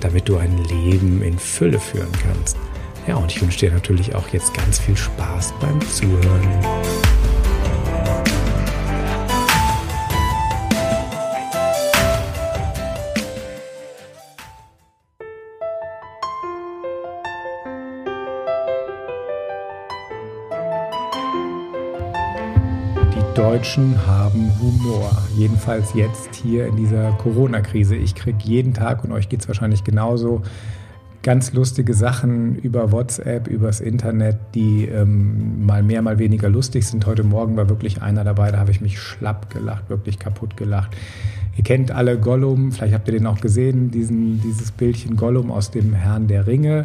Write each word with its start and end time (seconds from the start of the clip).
damit 0.00 0.28
du 0.28 0.36
ein 0.36 0.56
Leben 0.64 1.22
in 1.22 1.38
Fülle 1.38 1.80
führen 1.80 2.12
kannst. 2.22 2.56
Ja, 3.06 3.16
und 3.16 3.32
ich 3.32 3.40
wünsche 3.40 3.58
dir 3.60 3.72
natürlich 3.72 4.14
auch 4.14 4.28
jetzt 4.28 4.52
ganz 4.54 4.78
viel 4.78 4.96
Spaß 4.96 5.54
beim 5.60 5.80
Zuhören. 5.88 6.48
Deutschen 23.34 23.94
haben 24.28 24.52
Humor. 24.60 25.10
Jedenfalls 25.38 25.94
jetzt 25.94 26.34
hier 26.34 26.66
in 26.66 26.76
dieser 26.76 27.12
Corona-Krise. 27.12 27.96
Ich 27.96 28.14
kriege 28.14 28.36
jeden 28.42 28.74
Tag, 28.74 29.02
und 29.02 29.10
euch 29.10 29.30
geht 29.30 29.40
es 29.40 29.48
wahrscheinlich 29.48 29.84
genauso, 29.84 30.42
ganz 31.22 31.54
lustige 31.54 31.94
Sachen 31.94 32.56
über 32.56 32.92
WhatsApp, 32.92 33.48
übers 33.48 33.80
Internet, 33.80 34.36
die 34.54 34.84
ähm, 34.84 35.64
mal 35.64 35.82
mehr, 35.82 36.02
mal 36.02 36.18
weniger 36.18 36.50
lustig 36.50 36.86
sind. 36.86 37.06
Heute 37.06 37.24
Morgen 37.24 37.56
war 37.56 37.70
wirklich 37.70 38.02
einer 38.02 38.22
dabei, 38.22 38.50
da 38.50 38.58
habe 38.58 38.70
ich 38.70 38.82
mich 38.82 39.00
schlapp 39.00 39.48
gelacht, 39.48 39.88
wirklich 39.88 40.18
kaputt 40.18 40.58
gelacht. 40.58 40.94
Ihr 41.56 41.64
kennt 41.64 41.90
alle 41.90 42.18
Gollum, 42.18 42.70
vielleicht 42.70 42.92
habt 42.92 43.08
ihr 43.08 43.14
den 43.14 43.26
auch 43.26 43.40
gesehen, 43.40 43.90
diesen, 43.90 44.42
dieses 44.42 44.72
Bildchen 44.72 45.16
Gollum 45.16 45.50
aus 45.50 45.70
dem 45.70 45.94
Herrn 45.94 46.28
der 46.28 46.46
Ringe. 46.46 46.84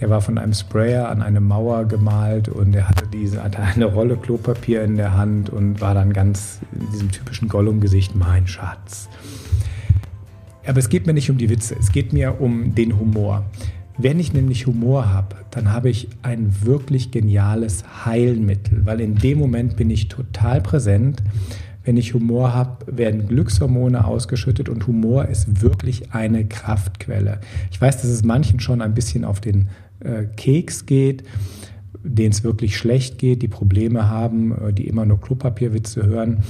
Der 0.00 0.08
war 0.08 0.22
von 0.22 0.38
einem 0.38 0.54
Sprayer 0.54 1.10
an 1.10 1.20
eine 1.20 1.40
Mauer 1.40 1.84
gemalt 1.84 2.48
und 2.48 2.74
er 2.74 2.88
hatte, 2.88 3.06
diese, 3.06 3.42
hatte 3.44 3.60
eine 3.60 3.84
Rolle 3.84 4.16
Klopapier 4.16 4.82
in 4.82 4.96
der 4.96 5.16
Hand 5.16 5.50
und 5.50 5.80
war 5.80 5.94
dann 5.94 6.12
ganz 6.12 6.60
in 6.72 6.90
diesem 6.90 7.10
typischen 7.10 7.48
Gollum-Gesicht, 7.48 8.14
mein 8.16 8.46
Schatz. 8.46 9.08
Aber 10.66 10.78
es 10.78 10.88
geht 10.88 11.06
mir 11.06 11.12
nicht 11.12 11.30
um 11.30 11.36
die 11.36 11.50
Witze, 11.50 11.76
es 11.78 11.92
geht 11.92 12.12
mir 12.12 12.40
um 12.40 12.74
den 12.74 12.98
Humor. 12.98 13.44
Wenn 13.98 14.18
ich 14.18 14.32
nämlich 14.32 14.66
Humor 14.66 15.12
habe, 15.12 15.36
dann 15.50 15.72
habe 15.72 15.90
ich 15.90 16.08
ein 16.22 16.64
wirklich 16.64 17.10
geniales 17.10 17.84
Heilmittel, 18.06 18.86
weil 18.86 19.00
in 19.00 19.16
dem 19.16 19.38
Moment 19.38 19.76
bin 19.76 19.90
ich 19.90 20.08
total 20.08 20.62
präsent. 20.62 21.22
Wenn 21.84 21.98
ich 21.98 22.14
Humor 22.14 22.54
habe, 22.54 22.96
werden 22.96 23.28
Glückshormone 23.28 24.04
ausgeschüttet 24.06 24.70
und 24.70 24.86
Humor 24.86 25.26
ist 25.26 25.60
wirklich 25.60 26.14
eine 26.14 26.46
Kraftquelle. 26.46 27.40
Ich 27.70 27.80
weiß, 27.80 28.00
dass 28.00 28.10
es 28.10 28.24
manchen 28.24 28.60
schon 28.60 28.80
ein 28.80 28.94
bisschen 28.94 29.24
auf 29.24 29.40
den 29.40 29.68
äh, 30.00 30.24
Keks 30.36 30.86
geht, 30.86 31.24
denen 32.02 32.32
es 32.32 32.44
wirklich 32.44 32.76
schlecht 32.76 33.18
geht, 33.18 33.42
die 33.42 33.48
Probleme 33.48 34.08
haben, 34.08 34.52
äh, 34.52 34.72
die 34.72 34.86
immer 34.86 35.04
nur 35.04 35.20
Klopapierwitze 35.20 36.04
hören. 36.06 36.42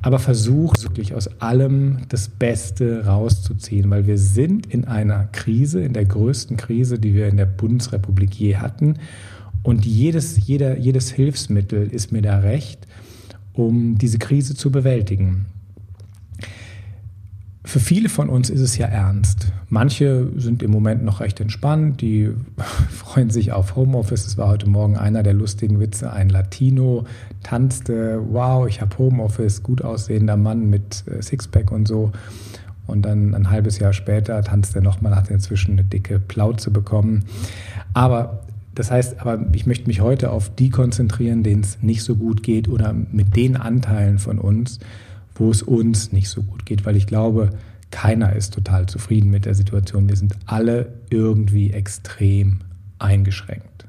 Aber 0.00 0.18
versuch 0.18 0.74
wirklich 0.82 1.14
aus 1.14 1.40
allem 1.40 1.98
das 2.08 2.28
Beste 2.28 3.06
rauszuziehen, 3.06 3.88
weil 3.90 4.06
wir 4.06 4.18
sind 4.18 4.66
in 4.66 4.84
einer 4.84 5.24
Krise, 5.32 5.80
in 5.80 5.92
der 5.92 6.04
größten 6.04 6.56
Krise, 6.56 6.98
die 6.98 7.14
wir 7.14 7.28
in 7.28 7.36
der 7.36 7.46
Bundesrepublik 7.46 8.34
je 8.34 8.56
hatten. 8.56 8.96
Und 9.62 9.86
jedes, 9.86 10.44
jeder, 10.46 10.76
jedes 10.76 11.10
Hilfsmittel 11.10 11.86
ist 11.86 12.10
mir 12.10 12.22
da 12.22 12.38
recht, 12.38 12.88
um 13.52 13.96
diese 13.96 14.18
Krise 14.18 14.56
zu 14.56 14.72
bewältigen. 14.72 15.46
Für 17.64 17.78
viele 17.78 18.08
von 18.08 18.28
uns 18.28 18.50
ist 18.50 18.60
es 18.60 18.76
ja 18.76 18.86
ernst. 18.86 19.52
Manche 19.68 20.28
sind 20.36 20.62
im 20.62 20.72
Moment 20.72 21.04
noch 21.04 21.20
recht 21.20 21.40
entspannt, 21.40 22.00
die 22.00 22.30
freuen 22.90 23.30
sich 23.30 23.52
auf 23.52 23.76
Homeoffice. 23.76 24.26
Es 24.26 24.36
war 24.36 24.48
heute 24.48 24.68
Morgen 24.68 24.96
einer 24.96 25.22
der 25.22 25.34
lustigen 25.34 25.78
Witze. 25.78 26.12
Ein 26.12 26.28
Latino 26.28 27.04
tanzte, 27.42 28.20
wow, 28.30 28.66
ich 28.66 28.80
habe 28.80 28.98
Homeoffice, 28.98 29.62
gut 29.62 29.82
aussehender 29.82 30.36
Mann 30.36 30.70
mit 30.70 31.04
äh, 31.06 31.22
Sixpack 31.22 31.70
und 31.70 31.86
so. 31.86 32.10
Und 32.88 33.02
dann 33.02 33.32
ein 33.34 33.48
halbes 33.48 33.78
Jahr 33.78 33.92
später 33.92 34.42
tanzt 34.42 34.74
er 34.74 34.82
nochmal, 34.82 35.14
hat 35.14 35.30
inzwischen 35.30 35.72
eine 35.72 35.84
dicke 35.84 36.18
Plauze 36.18 36.72
bekommen. 36.72 37.24
Aber 37.94 38.40
das 38.74 38.90
heißt, 38.90 39.20
aber 39.20 39.46
ich 39.52 39.66
möchte 39.66 39.86
mich 39.86 40.00
heute 40.00 40.30
auf 40.30 40.52
die 40.54 40.70
konzentrieren, 40.70 41.44
denen 41.44 41.62
es 41.62 41.82
nicht 41.82 42.02
so 42.02 42.16
gut 42.16 42.42
geht 42.42 42.68
oder 42.68 42.92
mit 42.92 43.36
den 43.36 43.56
Anteilen 43.56 44.18
von 44.18 44.38
uns, 44.38 44.80
wo 45.34 45.50
es 45.50 45.62
uns 45.62 46.12
nicht 46.12 46.28
so 46.28 46.42
gut 46.42 46.66
geht, 46.66 46.84
weil 46.84 46.96
ich 46.96 47.06
glaube, 47.06 47.50
keiner 47.90 48.34
ist 48.34 48.54
total 48.54 48.86
zufrieden 48.86 49.30
mit 49.30 49.44
der 49.44 49.54
Situation. 49.54 50.08
Wir 50.08 50.16
sind 50.16 50.34
alle 50.46 50.94
irgendwie 51.10 51.70
extrem 51.70 52.60
eingeschränkt. 52.98 53.86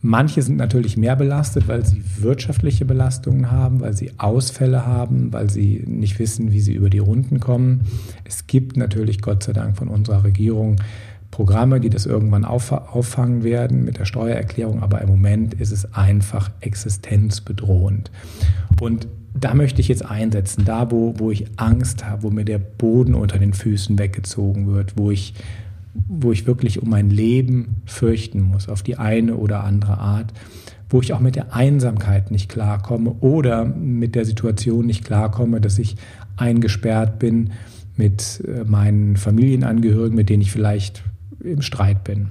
Manche 0.00 0.42
sind 0.42 0.56
natürlich 0.56 0.96
mehr 0.96 1.16
belastet, 1.16 1.66
weil 1.66 1.84
sie 1.84 2.02
wirtschaftliche 2.20 2.84
Belastungen 2.84 3.50
haben, 3.50 3.80
weil 3.80 3.96
sie 3.96 4.12
Ausfälle 4.18 4.86
haben, 4.86 5.32
weil 5.32 5.50
sie 5.50 5.82
nicht 5.86 6.20
wissen, 6.20 6.52
wie 6.52 6.60
sie 6.60 6.72
über 6.72 6.88
die 6.88 7.00
Runden 7.00 7.40
kommen. 7.40 7.82
Es 8.24 8.46
gibt 8.46 8.76
natürlich, 8.76 9.20
Gott 9.22 9.42
sei 9.42 9.52
Dank, 9.52 9.76
von 9.76 9.88
unserer 9.88 10.22
Regierung 10.22 10.76
Programme, 11.38 11.78
die 11.78 11.88
das 11.88 12.04
irgendwann 12.04 12.44
auffangen 12.44 13.44
werden 13.44 13.84
mit 13.84 13.96
der 14.00 14.06
Steuererklärung, 14.06 14.82
aber 14.82 15.02
im 15.02 15.08
Moment 15.08 15.54
ist 15.54 15.70
es 15.70 15.94
einfach 15.94 16.50
existenzbedrohend. 16.58 18.10
Und 18.80 19.06
da 19.34 19.54
möchte 19.54 19.80
ich 19.80 19.86
jetzt 19.86 20.04
einsetzen, 20.04 20.64
da 20.64 20.90
wo, 20.90 21.14
wo 21.16 21.30
ich 21.30 21.46
Angst 21.54 22.04
habe, 22.04 22.24
wo 22.24 22.30
mir 22.30 22.44
der 22.44 22.58
Boden 22.58 23.14
unter 23.14 23.38
den 23.38 23.52
Füßen 23.52 24.00
weggezogen 24.00 24.66
wird, 24.66 24.94
wo 24.96 25.12
ich, 25.12 25.34
wo 26.08 26.32
ich 26.32 26.48
wirklich 26.48 26.82
um 26.82 26.90
mein 26.90 27.08
Leben 27.08 27.82
fürchten 27.86 28.40
muss, 28.40 28.68
auf 28.68 28.82
die 28.82 28.96
eine 28.96 29.36
oder 29.36 29.62
andere 29.62 29.98
Art, 29.98 30.32
wo 30.90 31.00
ich 31.00 31.12
auch 31.12 31.20
mit 31.20 31.36
der 31.36 31.54
Einsamkeit 31.54 32.32
nicht 32.32 32.48
klarkomme 32.48 33.12
oder 33.20 33.64
mit 33.64 34.16
der 34.16 34.24
Situation 34.24 34.86
nicht 34.86 35.04
klarkomme, 35.04 35.60
dass 35.60 35.78
ich 35.78 35.94
eingesperrt 36.36 37.20
bin 37.20 37.50
mit 37.96 38.42
äh, 38.44 38.64
meinen 38.64 39.16
Familienangehörigen, 39.16 40.16
mit 40.16 40.30
denen 40.30 40.42
ich 40.42 40.50
vielleicht 40.50 41.04
im 41.40 41.62
Streit 41.62 42.04
bin. 42.04 42.28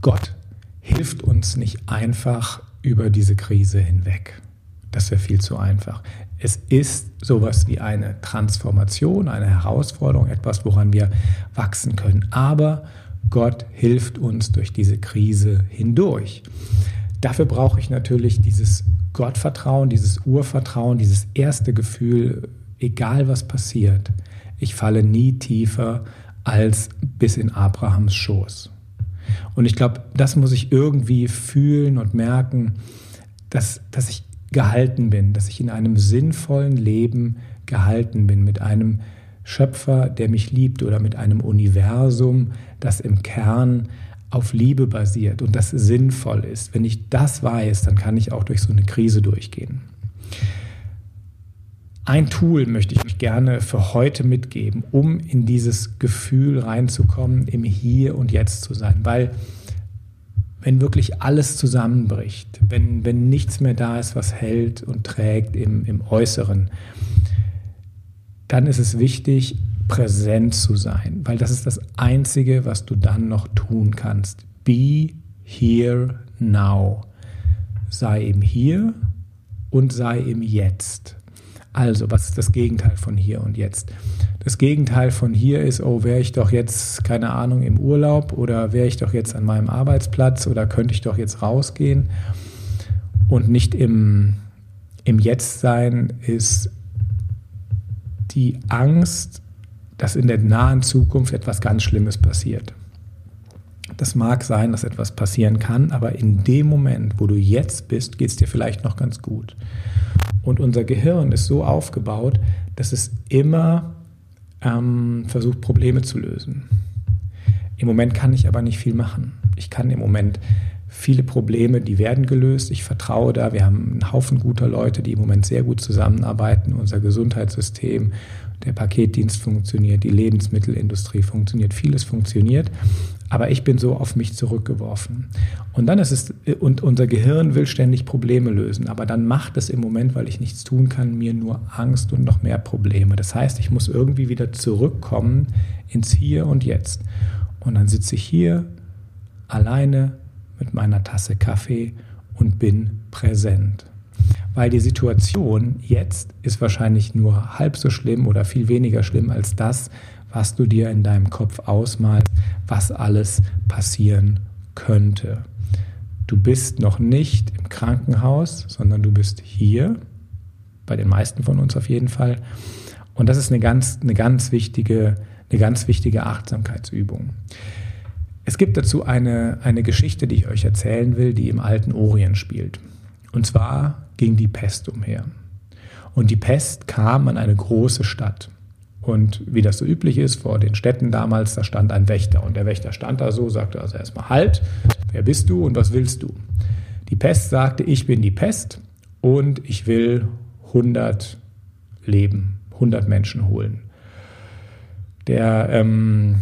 Gott 0.00 0.34
hilft 0.80 1.22
uns 1.22 1.56
nicht 1.56 1.88
einfach 1.88 2.62
über 2.82 3.10
diese 3.10 3.36
Krise 3.36 3.80
hinweg. 3.80 4.40
Das 4.90 5.10
wäre 5.10 5.20
viel 5.20 5.40
zu 5.40 5.56
einfach. 5.56 6.02
Es 6.38 6.56
ist 6.68 7.08
sowas 7.22 7.66
wie 7.66 7.80
eine 7.80 8.20
Transformation, 8.20 9.28
eine 9.28 9.46
Herausforderung, 9.46 10.28
etwas, 10.28 10.64
woran 10.64 10.92
wir 10.92 11.10
wachsen 11.54 11.96
können. 11.96 12.26
Aber 12.30 12.84
Gott 13.30 13.64
hilft 13.72 14.18
uns 14.18 14.52
durch 14.52 14.72
diese 14.72 14.98
Krise 14.98 15.64
hindurch. 15.70 16.42
Dafür 17.20 17.46
brauche 17.46 17.80
ich 17.80 17.88
natürlich 17.88 18.42
dieses 18.42 18.84
Gottvertrauen, 19.14 19.88
dieses 19.88 20.20
Urvertrauen, 20.26 20.98
dieses 20.98 21.26
erste 21.32 21.72
Gefühl, 21.72 22.48
egal 22.78 23.26
was 23.28 23.48
passiert, 23.48 24.10
ich 24.58 24.74
falle 24.74 25.02
nie 25.02 25.38
tiefer 25.38 26.04
als 26.44 26.90
bis 27.18 27.36
in 27.36 27.50
Abrahams 27.50 28.14
Schoß. 28.14 28.70
Und 29.54 29.64
ich 29.64 29.74
glaube, 29.74 30.02
das 30.14 30.36
muss 30.36 30.52
ich 30.52 30.70
irgendwie 30.72 31.28
fühlen 31.28 31.98
und 31.98 32.14
merken, 32.14 32.74
dass, 33.50 33.80
dass 33.90 34.10
ich 34.10 34.24
gehalten 34.52 35.10
bin, 35.10 35.32
dass 35.32 35.48
ich 35.48 35.60
in 35.60 35.70
einem 35.70 35.96
sinnvollen 35.96 36.76
Leben 36.76 37.36
gehalten 37.66 38.26
bin, 38.26 38.44
mit 38.44 38.60
einem 38.60 39.00
Schöpfer, 39.42 40.08
der 40.08 40.28
mich 40.28 40.52
liebt 40.52 40.82
oder 40.82 41.00
mit 41.00 41.16
einem 41.16 41.40
Universum, 41.40 42.52
das 42.80 43.00
im 43.00 43.22
Kern 43.22 43.88
auf 44.30 44.52
Liebe 44.52 44.86
basiert 44.86 45.42
und 45.42 45.54
das 45.54 45.70
sinnvoll 45.70 46.44
ist. 46.44 46.74
Wenn 46.74 46.84
ich 46.84 47.08
das 47.08 47.42
weiß, 47.42 47.82
dann 47.82 47.94
kann 47.94 48.16
ich 48.16 48.32
auch 48.32 48.44
durch 48.44 48.62
so 48.62 48.72
eine 48.72 48.82
Krise 48.82 49.22
durchgehen. 49.22 49.82
Ein 52.06 52.28
Tool 52.28 52.66
möchte 52.66 52.94
ich 52.94 53.04
euch 53.04 53.16
gerne 53.16 53.62
für 53.62 53.94
heute 53.94 54.24
mitgeben, 54.24 54.84
um 54.90 55.18
in 55.20 55.46
dieses 55.46 55.98
Gefühl 55.98 56.58
reinzukommen, 56.58 57.48
im 57.48 57.64
Hier 57.64 58.18
und 58.18 58.30
Jetzt 58.30 58.62
zu 58.62 58.74
sein, 58.74 59.00
weil 59.04 59.30
wenn 60.60 60.82
wirklich 60.82 61.22
alles 61.22 61.56
zusammenbricht, 61.56 62.60
wenn, 62.68 63.04
wenn 63.04 63.30
nichts 63.30 63.60
mehr 63.60 63.74
da 63.74 63.98
ist, 63.98 64.16
was 64.16 64.34
hält 64.34 64.82
und 64.82 65.04
trägt 65.04 65.56
im, 65.56 65.86
im 65.86 66.02
Äußeren, 66.02 66.70
dann 68.48 68.66
ist 68.66 68.78
es 68.78 68.98
wichtig, 68.98 69.56
präsent 69.88 70.54
zu 70.54 70.76
sein, 70.76 71.22
weil 71.24 71.38
das 71.38 71.50
ist 71.50 71.66
das 71.66 71.80
Einzige, 71.96 72.66
was 72.66 72.84
du 72.84 72.96
dann 72.96 73.28
noch 73.28 73.48
tun 73.48 73.96
kannst. 73.96 74.44
Be 74.64 75.10
here 75.42 76.18
now. 76.38 77.06
Sei 77.88 78.24
im 78.24 78.42
Hier 78.42 78.92
und 79.70 79.92
sei 79.92 80.18
im 80.18 80.42
Jetzt. 80.42 81.16
Also, 81.74 82.08
was 82.08 82.26
ist 82.26 82.38
das 82.38 82.52
Gegenteil 82.52 82.96
von 82.96 83.16
hier 83.16 83.42
und 83.42 83.56
jetzt? 83.56 83.92
Das 84.38 84.58
Gegenteil 84.58 85.10
von 85.10 85.34
hier 85.34 85.60
ist, 85.60 85.82
oh, 85.82 86.04
wäre 86.04 86.20
ich 86.20 86.30
doch 86.30 86.52
jetzt, 86.52 87.02
keine 87.02 87.30
Ahnung, 87.30 87.62
im 87.62 87.80
Urlaub 87.80 88.32
oder 88.32 88.72
wäre 88.72 88.86
ich 88.86 88.96
doch 88.96 89.12
jetzt 89.12 89.34
an 89.34 89.44
meinem 89.44 89.68
Arbeitsplatz 89.68 90.46
oder 90.46 90.66
könnte 90.66 90.94
ich 90.94 91.00
doch 91.00 91.18
jetzt 91.18 91.42
rausgehen 91.42 92.10
und 93.28 93.48
nicht 93.48 93.74
im, 93.74 94.34
im 95.02 95.18
Jetzt 95.18 95.60
sein, 95.60 96.12
ist 96.20 96.70
die 98.30 98.60
Angst, 98.68 99.42
dass 99.98 100.14
in 100.14 100.28
der 100.28 100.38
nahen 100.38 100.82
Zukunft 100.82 101.34
etwas 101.34 101.60
ganz 101.60 101.82
Schlimmes 101.82 102.18
passiert. 102.18 102.72
Das 103.96 104.14
mag 104.14 104.44
sein, 104.44 104.70
dass 104.70 104.84
etwas 104.84 105.16
passieren 105.16 105.58
kann, 105.58 105.90
aber 105.90 106.16
in 106.16 106.44
dem 106.44 106.68
Moment, 106.68 107.14
wo 107.18 107.26
du 107.26 107.34
jetzt 107.34 107.88
bist, 107.88 108.16
geht 108.16 108.28
es 108.28 108.36
dir 108.36 108.46
vielleicht 108.46 108.84
noch 108.84 108.94
ganz 108.94 109.22
gut. 109.22 109.56
Und 110.44 110.60
unser 110.60 110.84
Gehirn 110.84 111.32
ist 111.32 111.46
so 111.46 111.64
aufgebaut, 111.64 112.38
dass 112.76 112.92
es 112.92 113.10
immer 113.28 113.94
ähm, 114.60 115.24
versucht, 115.26 115.60
Probleme 115.60 116.02
zu 116.02 116.18
lösen. 116.18 116.68
Im 117.76 117.88
Moment 117.88 118.14
kann 118.14 118.32
ich 118.32 118.46
aber 118.46 118.62
nicht 118.62 118.78
viel 118.78 118.94
machen. 118.94 119.32
Ich 119.56 119.70
kann 119.70 119.90
im 119.90 119.98
Moment 119.98 120.38
viele 120.86 121.22
Probleme, 121.22 121.80
die 121.80 121.98
werden 121.98 122.26
gelöst. 122.26 122.70
Ich 122.70 122.84
vertraue 122.84 123.32
da. 123.32 123.52
Wir 123.52 123.64
haben 123.64 123.90
einen 123.92 124.12
Haufen 124.12 124.38
guter 124.38 124.68
Leute, 124.68 125.02
die 125.02 125.12
im 125.12 125.18
Moment 125.18 125.46
sehr 125.46 125.62
gut 125.62 125.80
zusammenarbeiten. 125.80 126.74
Unser 126.74 127.00
Gesundheitssystem, 127.00 128.12
der 128.64 128.72
Paketdienst 128.72 129.42
funktioniert, 129.42 130.04
die 130.04 130.10
Lebensmittelindustrie 130.10 131.22
funktioniert, 131.22 131.74
vieles 131.74 132.04
funktioniert 132.04 132.70
aber 133.30 133.50
ich 133.50 133.64
bin 133.64 133.78
so 133.78 133.96
auf 133.96 134.16
mich 134.16 134.34
zurückgeworfen. 134.34 135.26
Und 135.72 135.86
dann 135.86 135.98
ist 135.98 136.12
es, 136.12 136.34
und 136.60 136.82
unser 136.82 137.06
Gehirn 137.06 137.54
will 137.54 137.66
ständig 137.66 138.04
Probleme 138.04 138.50
lösen, 138.50 138.88
aber 138.88 139.06
dann 139.06 139.26
macht 139.26 139.56
es 139.56 139.70
im 139.70 139.80
Moment, 139.80 140.14
weil 140.14 140.28
ich 140.28 140.40
nichts 140.40 140.64
tun 140.64 140.88
kann, 140.88 141.16
mir 141.16 141.34
nur 141.34 141.60
Angst 141.74 142.12
und 142.12 142.24
noch 142.24 142.42
mehr 142.42 142.58
Probleme. 142.58 143.16
Das 143.16 143.34
heißt, 143.34 143.58
ich 143.58 143.70
muss 143.70 143.88
irgendwie 143.88 144.28
wieder 144.28 144.52
zurückkommen 144.52 145.48
ins 145.88 146.12
Hier 146.12 146.46
und 146.46 146.64
Jetzt. 146.64 147.02
Und 147.60 147.74
dann 147.74 147.88
sitze 147.88 148.14
ich 148.14 148.22
hier 148.22 148.66
alleine 149.48 150.12
mit 150.58 150.74
meiner 150.74 151.02
Tasse 151.02 151.36
Kaffee 151.36 151.92
und 152.34 152.58
bin 152.58 153.00
präsent. 153.10 153.86
Weil 154.54 154.70
die 154.70 154.80
Situation 154.80 155.76
jetzt 155.82 156.30
ist 156.42 156.60
wahrscheinlich 156.60 157.14
nur 157.14 157.58
halb 157.58 157.76
so 157.76 157.90
schlimm 157.90 158.26
oder 158.26 158.44
viel 158.44 158.68
weniger 158.68 159.02
schlimm 159.02 159.30
als 159.30 159.56
das, 159.56 159.90
was 160.34 160.54
du 160.54 160.66
dir 160.66 160.90
in 160.90 161.02
deinem 161.02 161.30
Kopf 161.30 161.60
ausmalst, 161.60 162.28
was 162.66 162.90
alles 162.90 163.40
passieren 163.68 164.40
könnte. 164.74 165.44
Du 166.26 166.36
bist 166.36 166.80
noch 166.80 166.98
nicht 166.98 167.56
im 167.56 167.68
Krankenhaus, 167.68 168.66
sondern 168.68 169.02
du 169.02 169.12
bist 169.12 169.40
hier, 169.42 169.96
bei 170.86 170.96
den 170.96 171.08
meisten 171.08 171.42
von 171.42 171.58
uns 171.58 171.76
auf 171.76 171.88
jeden 171.88 172.08
Fall. 172.08 172.36
Und 173.14 173.28
das 173.28 173.38
ist 173.38 173.50
eine 173.50 173.60
ganz, 173.60 174.00
eine 174.02 174.14
ganz, 174.14 174.52
wichtige, 174.52 175.14
eine 175.50 175.60
ganz 175.60 175.86
wichtige 175.88 176.26
Achtsamkeitsübung. 176.26 177.30
Es 178.44 178.58
gibt 178.58 178.76
dazu 178.76 179.04
eine, 179.04 179.58
eine 179.62 179.82
Geschichte, 179.82 180.26
die 180.26 180.34
ich 180.34 180.48
euch 180.48 180.64
erzählen 180.64 181.16
will, 181.16 181.32
die 181.32 181.48
im 181.48 181.60
alten 181.60 181.92
Orient 181.92 182.36
spielt. 182.36 182.80
Und 183.32 183.46
zwar 183.46 184.08
ging 184.16 184.36
die 184.36 184.48
Pest 184.48 184.88
umher. 184.88 185.24
Und 186.14 186.30
die 186.30 186.36
Pest 186.36 186.86
kam 186.86 187.28
an 187.28 187.38
eine 187.38 187.54
große 187.54 188.04
Stadt. 188.04 188.50
Und 189.06 189.42
wie 189.46 189.62
das 189.62 189.78
so 189.78 189.84
üblich 189.84 190.18
ist, 190.18 190.36
vor 190.36 190.58
den 190.58 190.74
Städten 190.74 191.10
damals, 191.10 191.54
da 191.54 191.64
stand 191.64 191.92
ein 191.92 192.08
Wächter. 192.08 192.42
Und 192.42 192.56
der 192.56 192.64
Wächter 192.64 192.92
stand 192.92 193.20
da 193.20 193.32
so, 193.32 193.50
sagte 193.50 193.80
also 193.80 193.98
erstmal, 193.98 194.28
halt, 194.30 194.62
wer 195.12 195.22
bist 195.22 195.50
du 195.50 195.64
und 195.66 195.76
was 195.76 195.92
willst 195.92 196.22
du? 196.22 196.34
Die 197.10 197.16
Pest 197.16 197.50
sagte, 197.50 197.82
ich 197.82 198.06
bin 198.06 198.22
die 198.22 198.30
Pest 198.30 198.80
und 199.20 199.60
ich 199.68 199.86
will 199.86 200.26
100 200.68 201.36
Leben, 202.06 202.60
100 202.72 203.08
Menschen 203.08 203.48
holen. 203.48 203.82
Der, 205.26 205.68
ähm, 205.70 206.36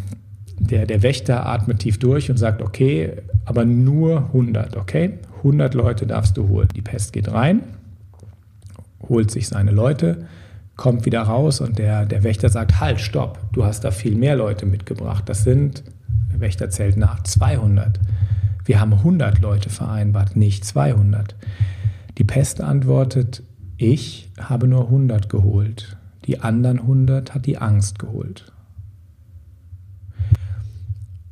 der, 0.59 0.87
der 0.87 1.03
Wächter 1.03 1.47
atmet 1.47 1.81
tief 1.81 1.99
durch 1.99 2.31
und 2.31 2.37
sagt, 2.37 2.63
okay, 2.63 3.13
aber 3.45 3.65
nur 3.65 4.27
100, 4.27 4.77
okay? 4.77 5.19
100 5.39 5.75
Leute 5.75 6.07
darfst 6.07 6.37
du 6.37 6.49
holen. 6.49 6.69
Die 6.77 6.83
Pest 6.83 7.13
geht 7.13 7.31
rein, 7.31 7.63
holt 9.09 9.31
sich 9.31 9.49
seine 9.49 9.73
Leute, 9.73 10.27
kommt 10.77 11.05
wieder 11.05 11.23
raus 11.23 11.61
und 11.61 11.79
der, 11.79 12.07
der 12.07 12.25
Wächter 12.25 12.49
sagt, 12.49 12.81
halt, 12.81 13.01
stopp, 13.01 13.39
du 13.53 13.65
hast 13.65 13.85
da 13.85 13.91
viel 13.91 14.17
mehr 14.17 14.37
Leute 14.37 14.67
mitgebracht. 14.67 15.29
Das 15.29 15.45
sind, 15.45 15.85
der 16.33 16.41
Wächter 16.41 16.71
zählt 16.71 16.97
nach, 16.97 17.23
200. 17.23 18.01
Wir 18.65 18.81
haben 18.81 18.93
100 18.93 19.41
Leute 19.41 19.71
vereinbart, 19.71 20.37
nicht 20.37 20.65
200. 20.65 21.35
Die 22.19 22.25
Pest 22.25 22.61
antwortet, 22.61 23.43
ich 23.77 24.31
habe 24.39 24.69
nur 24.69 24.85
100 24.85 25.29
geholt. 25.29 25.97
Die 26.27 26.41
anderen 26.41 26.79
100 26.79 27.35
hat 27.35 27.47
die 27.47 27.59
Angst 27.59 27.99
geholt. 27.99 28.53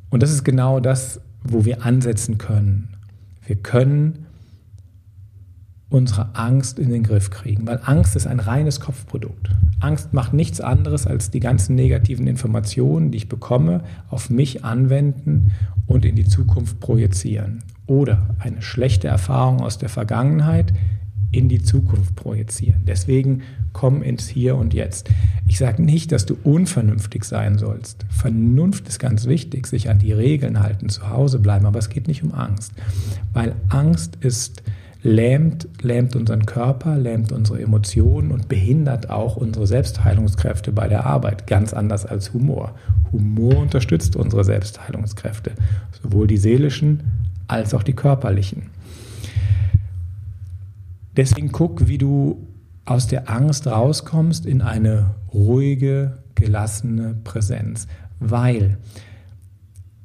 Und 0.09 0.21
das 0.21 0.31
ist 0.31 0.43
genau 0.43 0.79
das, 0.81 1.21
wo 1.43 1.63
wir 1.63 1.85
ansetzen 1.85 2.37
können. 2.37 2.89
Wir 3.45 3.55
können 3.55 4.27
unsere 5.91 6.33
Angst 6.35 6.79
in 6.79 6.89
den 6.89 7.03
Griff 7.03 7.29
kriegen, 7.29 7.67
weil 7.67 7.79
Angst 7.83 8.15
ist 8.15 8.25
ein 8.25 8.39
reines 8.39 8.79
Kopfprodukt. 8.79 9.49
Angst 9.81 10.13
macht 10.13 10.33
nichts 10.33 10.61
anderes 10.61 11.05
als 11.05 11.31
die 11.31 11.41
ganzen 11.41 11.75
negativen 11.75 12.27
Informationen, 12.27 13.11
die 13.11 13.17
ich 13.17 13.29
bekomme, 13.29 13.83
auf 14.09 14.29
mich 14.29 14.63
anwenden 14.63 15.51
und 15.87 16.05
in 16.05 16.15
die 16.15 16.25
Zukunft 16.25 16.79
projizieren. 16.79 17.63
Oder 17.87 18.35
eine 18.39 18.61
schlechte 18.61 19.09
Erfahrung 19.09 19.59
aus 19.61 19.79
der 19.79 19.89
Vergangenheit 19.89 20.73
in 21.33 21.49
die 21.49 21.61
Zukunft 21.61 22.15
projizieren. 22.15 22.83
Deswegen 22.85 23.41
komm 23.73 24.01
ins 24.01 24.29
Hier 24.29 24.55
und 24.55 24.73
Jetzt. 24.73 25.09
Ich 25.45 25.57
sage 25.57 25.81
nicht, 25.81 26.13
dass 26.13 26.25
du 26.25 26.37
unvernünftig 26.43 27.25
sein 27.25 27.57
sollst. 27.57 28.05
Vernunft 28.09 28.87
ist 28.87 28.99
ganz 28.99 29.25
wichtig, 29.25 29.67
sich 29.67 29.89
an 29.89 29.99
die 29.99 30.13
Regeln 30.13 30.61
halten, 30.61 30.87
zu 30.87 31.09
Hause 31.09 31.39
bleiben, 31.39 31.65
aber 31.65 31.79
es 31.79 31.89
geht 31.89 32.07
nicht 32.07 32.23
um 32.23 32.33
Angst, 32.33 32.71
weil 33.33 33.55
Angst 33.69 34.17
ist 34.21 34.63
lähmt, 35.03 35.67
lähmt 35.81 36.15
unseren 36.15 36.45
Körper, 36.45 36.97
lähmt 36.97 37.31
unsere 37.31 37.61
Emotionen 37.61 38.31
und 38.31 38.47
behindert 38.47 39.09
auch 39.09 39.35
unsere 39.35 39.65
Selbstheilungskräfte 39.65 40.71
bei 40.71 40.87
der 40.87 41.05
Arbeit, 41.05 41.47
ganz 41.47 41.73
anders 41.73 42.05
als 42.05 42.33
Humor. 42.33 42.75
Humor 43.11 43.57
unterstützt 43.57 44.15
unsere 44.15 44.43
Selbstheilungskräfte, 44.43 45.51
sowohl 46.01 46.27
die 46.27 46.37
seelischen 46.37 47.03
als 47.47 47.73
auch 47.73 47.83
die 47.83 47.93
körperlichen. 47.93 48.69
Deswegen 51.17 51.51
guck, 51.51 51.87
wie 51.87 51.97
du 51.97 52.47
aus 52.85 53.07
der 53.07 53.29
Angst 53.29 53.67
rauskommst 53.67 54.45
in 54.45 54.61
eine 54.61 55.15
ruhige, 55.33 56.19
gelassene 56.35 57.15
Präsenz, 57.23 57.87
weil 58.19 58.77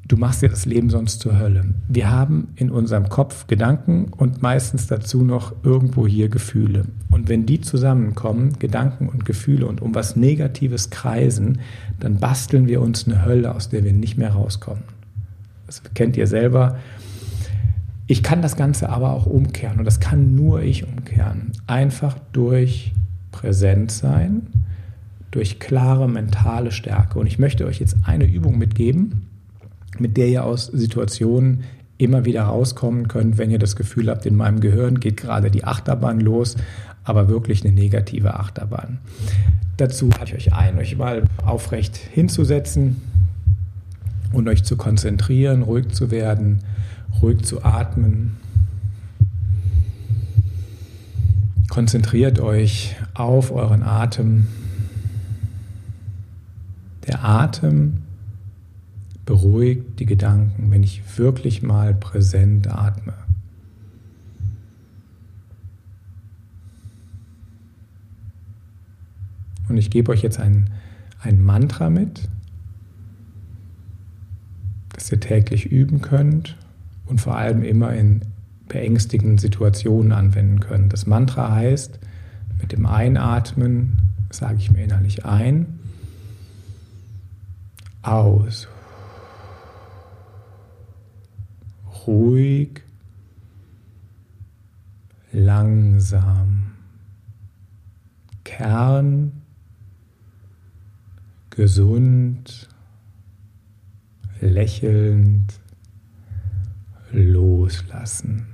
du 0.08 0.16
machst 0.16 0.42
dir 0.42 0.48
das 0.48 0.66
Leben 0.66 0.90
sonst 0.90 1.20
zur 1.20 1.38
Hölle. 1.38 1.64
Wir 1.88 2.10
haben 2.10 2.48
in 2.56 2.70
unserem 2.70 3.08
Kopf 3.08 3.46
Gedanken 3.46 4.06
und 4.16 4.42
meistens 4.42 4.86
dazu 4.86 5.22
noch 5.22 5.52
irgendwo 5.64 6.06
hier 6.06 6.28
Gefühle. 6.28 6.84
Und 7.10 7.28
wenn 7.28 7.46
die 7.46 7.60
zusammenkommen, 7.60 8.58
Gedanken 8.58 9.08
und 9.08 9.24
Gefühle 9.24 9.66
und 9.66 9.82
um 9.82 9.94
was 9.94 10.16
Negatives 10.16 10.90
kreisen, 10.90 11.58
dann 11.98 12.18
basteln 12.18 12.68
wir 12.68 12.80
uns 12.82 13.06
eine 13.06 13.24
Hölle, 13.24 13.54
aus 13.54 13.68
der 13.68 13.84
wir 13.84 13.92
nicht 13.92 14.16
mehr 14.16 14.32
rauskommen. 14.32 14.84
Das 15.66 15.82
kennt 15.94 16.16
ihr 16.16 16.26
selber. 16.26 16.78
Ich 18.06 18.22
kann 18.22 18.42
das 18.42 18.56
Ganze 18.56 18.88
aber 18.88 19.10
auch 19.10 19.26
umkehren 19.26 19.80
und 19.80 19.84
das 19.84 19.98
kann 19.98 20.36
nur 20.36 20.62
ich 20.62 20.86
umkehren. 20.86 21.50
Einfach 21.66 22.16
durch 22.32 22.92
präsent 23.32 23.90
sein, 23.90 24.46
durch 25.32 25.58
klare 25.58 26.08
mentale 26.08 26.70
Stärke. 26.70 27.18
Und 27.18 27.26
ich 27.26 27.40
möchte 27.40 27.66
euch 27.66 27.80
jetzt 27.80 27.96
eine 28.04 28.24
Übung 28.24 28.58
mitgeben, 28.58 29.26
mit 30.00 30.16
der 30.16 30.28
ihr 30.28 30.44
aus 30.44 30.66
Situationen 30.66 31.64
immer 31.98 32.24
wieder 32.24 32.42
rauskommen 32.42 33.08
könnt, 33.08 33.38
wenn 33.38 33.50
ihr 33.50 33.58
das 33.58 33.76
Gefühl 33.76 34.10
habt, 34.10 34.26
in 34.26 34.36
meinem 34.36 34.60
Gehirn 34.60 35.00
geht 35.00 35.16
gerade 35.16 35.50
die 35.50 35.64
Achterbahn 35.64 36.20
los, 36.20 36.56
aber 37.04 37.28
wirklich 37.28 37.64
eine 37.64 37.72
negative 37.72 38.34
Achterbahn. 38.34 38.98
Dazu 39.76 40.08
lade 40.08 40.24
ich 40.26 40.34
euch 40.34 40.52
ein, 40.52 40.78
euch 40.78 40.96
mal 40.96 41.24
aufrecht 41.44 41.96
hinzusetzen 41.96 42.96
und 44.32 44.48
euch 44.48 44.64
zu 44.64 44.76
konzentrieren, 44.76 45.62
ruhig 45.62 45.88
zu 45.88 46.10
werden, 46.10 46.60
ruhig 47.22 47.44
zu 47.44 47.64
atmen. 47.64 48.36
Konzentriert 51.68 52.40
euch 52.40 52.96
auf 53.14 53.52
euren 53.52 53.82
Atem. 53.82 54.46
Der 57.06 57.24
Atem 57.24 58.02
beruhigt 59.26 59.98
die 59.98 60.06
Gedanken, 60.06 60.70
wenn 60.70 60.84
ich 60.84 61.18
wirklich 61.18 61.62
mal 61.62 61.92
präsent 61.94 62.68
atme. 62.68 63.14
Und 69.68 69.76
ich 69.76 69.90
gebe 69.90 70.12
euch 70.12 70.22
jetzt 70.22 70.38
ein, 70.38 70.70
ein 71.20 71.42
Mantra 71.42 71.90
mit, 71.90 72.28
das 74.92 75.10
ihr 75.10 75.18
täglich 75.18 75.66
üben 75.66 76.00
könnt 76.00 76.56
und 77.06 77.20
vor 77.20 77.36
allem 77.36 77.64
immer 77.64 77.92
in 77.92 78.22
beängstigenden 78.68 79.38
Situationen 79.38 80.12
anwenden 80.12 80.60
könnt. 80.60 80.92
Das 80.92 81.06
Mantra 81.06 81.52
heißt, 81.52 81.98
Mit 82.60 82.72
dem 82.72 82.86
Einatmen 82.86 84.00
sage 84.30 84.56
ich 84.58 84.70
mir 84.70 84.82
innerlich 84.82 85.26
ein, 85.26 85.78
aus. 88.00 88.66
Ruhig, 92.06 92.82
langsam. 95.32 96.72
Kern, 98.44 99.32
gesund, 101.50 102.68
lächelnd, 104.40 105.60
loslassen. 107.10 108.46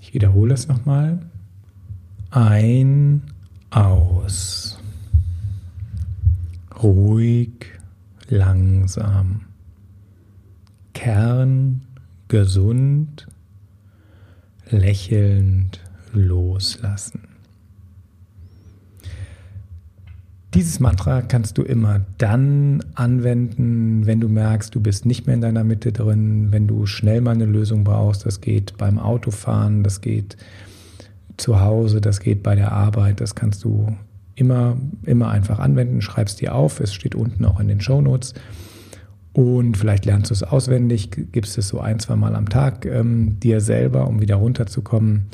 Ich 0.00 0.14
wiederhole 0.14 0.54
es 0.54 0.68
nochmal. 0.68 1.18
Ein, 2.30 3.22
aus. 3.70 4.78
Ruhig, 6.82 7.75
langsam. 8.28 9.42
Kern, 10.94 11.82
gesund, 12.28 13.28
lächelnd 14.70 15.80
loslassen. 16.12 17.20
Dieses 20.54 20.80
Mantra 20.80 21.20
kannst 21.20 21.58
du 21.58 21.62
immer 21.62 22.00
dann 22.16 22.82
anwenden, 22.94 24.06
wenn 24.06 24.20
du 24.20 24.28
merkst, 24.28 24.74
du 24.74 24.80
bist 24.80 25.04
nicht 25.04 25.26
mehr 25.26 25.34
in 25.34 25.42
deiner 25.42 25.64
Mitte 25.64 25.92
drin, 25.92 26.50
wenn 26.50 26.66
du 26.66 26.86
schnell 26.86 27.20
mal 27.20 27.32
eine 27.32 27.44
Lösung 27.44 27.84
brauchst. 27.84 28.24
Das 28.24 28.40
geht 28.40 28.78
beim 28.78 28.98
Autofahren, 28.98 29.82
das 29.82 30.00
geht 30.00 30.38
zu 31.36 31.60
Hause, 31.60 32.00
das 32.00 32.20
geht 32.20 32.42
bei 32.42 32.54
der 32.54 32.72
Arbeit. 32.72 33.20
Das 33.20 33.34
kannst 33.34 33.64
du 33.64 33.98
immer, 34.36 34.76
immer 35.04 35.30
einfach 35.30 35.58
anwenden. 35.58 36.00
Schreibst 36.00 36.40
dir 36.40 36.54
auf. 36.54 36.78
Es 36.78 36.94
steht 36.94 37.16
unten 37.16 37.44
auch 37.44 37.58
in 37.58 37.66
den 37.66 37.80
Show 37.80 38.00
Notes. 38.00 38.34
Und 39.32 39.76
vielleicht 39.76 40.06
lernst 40.06 40.30
du 40.30 40.34
es 40.34 40.42
auswendig, 40.42 41.10
gibst 41.32 41.58
es 41.58 41.68
so 41.68 41.80
ein, 41.80 41.98
zwei 41.98 42.16
Mal 42.16 42.34
am 42.34 42.48
Tag 42.48 42.86
ähm, 42.86 43.38
dir 43.40 43.60
selber, 43.60 44.06
um 44.06 44.20
wieder 44.20 44.36
runterzukommen. 44.36 45.26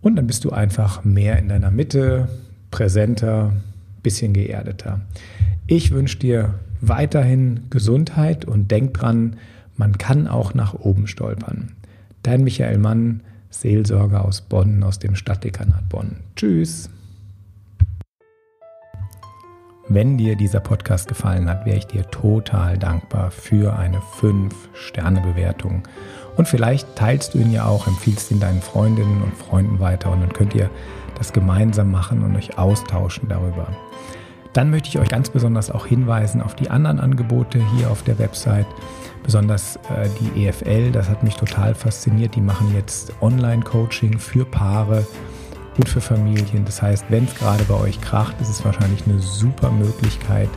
Und 0.00 0.16
dann 0.16 0.26
bist 0.26 0.44
du 0.44 0.50
einfach 0.50 1.04
mehr 1.04 1.38
in 1.38 1.48
deiner 1.48 1.72
Mitte, 1.72 2.28
präsenter, 2.70 3.52
bisschen 4.04 4.34
geerdeter. 4.34 5.00
Ich 5.66 5.90
wünsche 5.90 6.18
dir 6.18 6.54
weiterhin 6.80 7.60
Gesundheit 7.70 8.44
und 8.44 8.70
denk 8.70 8.94
dran, 8.94 9.36
man 9.76 9.98
kann 9.98 10.28
auch 10.28 10.54
nach 10.54 10.74
oben 10.74 11.06
stolpern. 11.06 11.72
Dein 12.22 12.44
Michael 12.44 12.78
Mann, 12.78 13.22
Seelsorger 13.50 14.24
aus 14.24 14.42
Bonn, 14.42 14.82
aus 14.82 14.98
dem 14.98 15.16
Stadtdekanat 15.16 15.88
Bonn. 15.88 16.16
Tschüss. 16.36 16.90
Wenn 19.88 20.16
dir 20.16 20.34
dieser 20.34 20.60
Podcast 20.60 21.08
gefallen 21.08 21.46
hat, 21.46 21.66
wäre 21.66 21.76
ich 21.76 21.86
dir 21.86 22.08
total 22.10 22.78
dankbar 22.78 23.30
für 23.30 23.76
eine 23.76 23.98
5-Sterne-Bewertung. 23.98 25.82
Und 26.36 26.48
vielleicht 26.48 26.96
teilst 26.96 27.34
du 27.34 27.38
ihn 27.38 27.52
ja 27.52 27.66
auch, 27.66 27.86
empfiehlst 27.86 28.30
ihn 28.30 28.40
deinen 28.40 28.62
Freundinnen 28.62 29.22
und 29.22 29.36
Freunden 29.36 29.80
weiter 29.80 30.10
und 30.10 30.22
dann 30.22 30.32
könnt 30.32 30.54
ihr 30.54 30.70
das 31.16 31.34
gemeinsam 31.34 31.90
machen 31.90 32.22
und 32.22 32.34
euch 32.34 32.56
austauschen 32.56 33.28
darüber. 33.28 33.68
Dann 34.54 34.70
möchte 34.70 34.88
ich 34.88 34.98
euch 34.98 35.10
ganz 35.10 35.28
besonders 35.28 35.70
auch 35.70 35.84
hinweisen 35.84 36.40
auf 36.40 36.54
die 36.54 36.70
anderen 36.70 36.98
Angebote 36.98 37.60
hier 37.76 37.90
auf 37.90 38.02
der 38.02 38.18
Website, 38.18 38.66
besonders 39.22 39.76
äh, 39.76 40.08
die 40.18 40.46
EFL, 40.46 40.92
das 40.92 41.10
hat 41.10 41.22
mich 41.22 41.34
total 41.34 41.74
fasziniert. 41.74 42.34
Die 42.36 42.40
machen 42.40 42.72
jetzt 42.74 43.12
Online-Coaching 43.20 44.18
für 44.18 44.46
Paare 44.46 45.06
und 45.76 45.88
für 45.88 46.00
Familien. 46.00 46.64
Das 46.64 46.82
heißt, 46.82 47.06
wenn 47.08 47.24
es 47.24 47.34
gerade 47.34 47.64
bei 47.64 47.74
euch 47.74 48.00
kracht, 48.00 48.40
ist 48.40 48.48
es 48.48 48.64
wahrscheinlich 48.64 49.04
eine 49.06 49.18
super 49.18 49.70
Möglichkeit, 49.70 50.48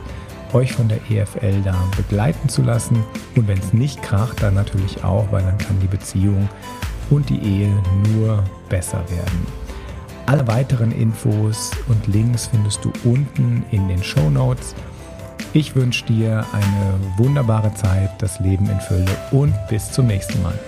euch 0.52 0.72
von 0.72 0.88
der 0.88 0.98
EFL 1.10 1.62
da 1.62 1.76
begleiten 1.96 2.48
zu 2.48 2.62
lassen. 2.62 3.04
Und 3.36 3.48
wenn 3.48 3.58
es 3.58 3.72
nicht 3.72 4.02
kracht, 4.02 4.42
dann 4.42 4.54
natürlich 4.54 5.04
auch, 5.04 5.30
weil 5.30 5.42
dann 5.42 5.58
kann 5.58 5.78
die 5.80 5.86
Beziehung 5.86 6.48
und 7.10 7.28
die 7.28 7.40
Ehe 7.40 7.72
nur 8.14 8.42
besser 8.68 9.02
werden. 9.10 9.46
Alle 10.26 10.46
weiteren 10.46 10.92
Infos 10.92 11.70
und 11.88 12.06
Links 12.06 12.48
findest 12.48 12.84
du 12.84 12.92
unten 13.04 13.64
in 13.70 13.88
den 13.88 14.02
Show 14.02 14.28
Notes. 14.28 14.74
Ich 15.54 15.74
wünsche 15.74 16.04
dir 16.04 16.44
eine 16.52 17.00
wunderbare 17.16 17.72
Zeit, 17.74 18.10
das 18.18 18.38
Leben 18.38 18.68
in 18.68 18.80
Fülle 18.80 19.06
und 19.30 19.54
bis 19.68 19.90
zum 19.90 20.06
nächsten 20.06 20.42
Mal. 20.42 20.58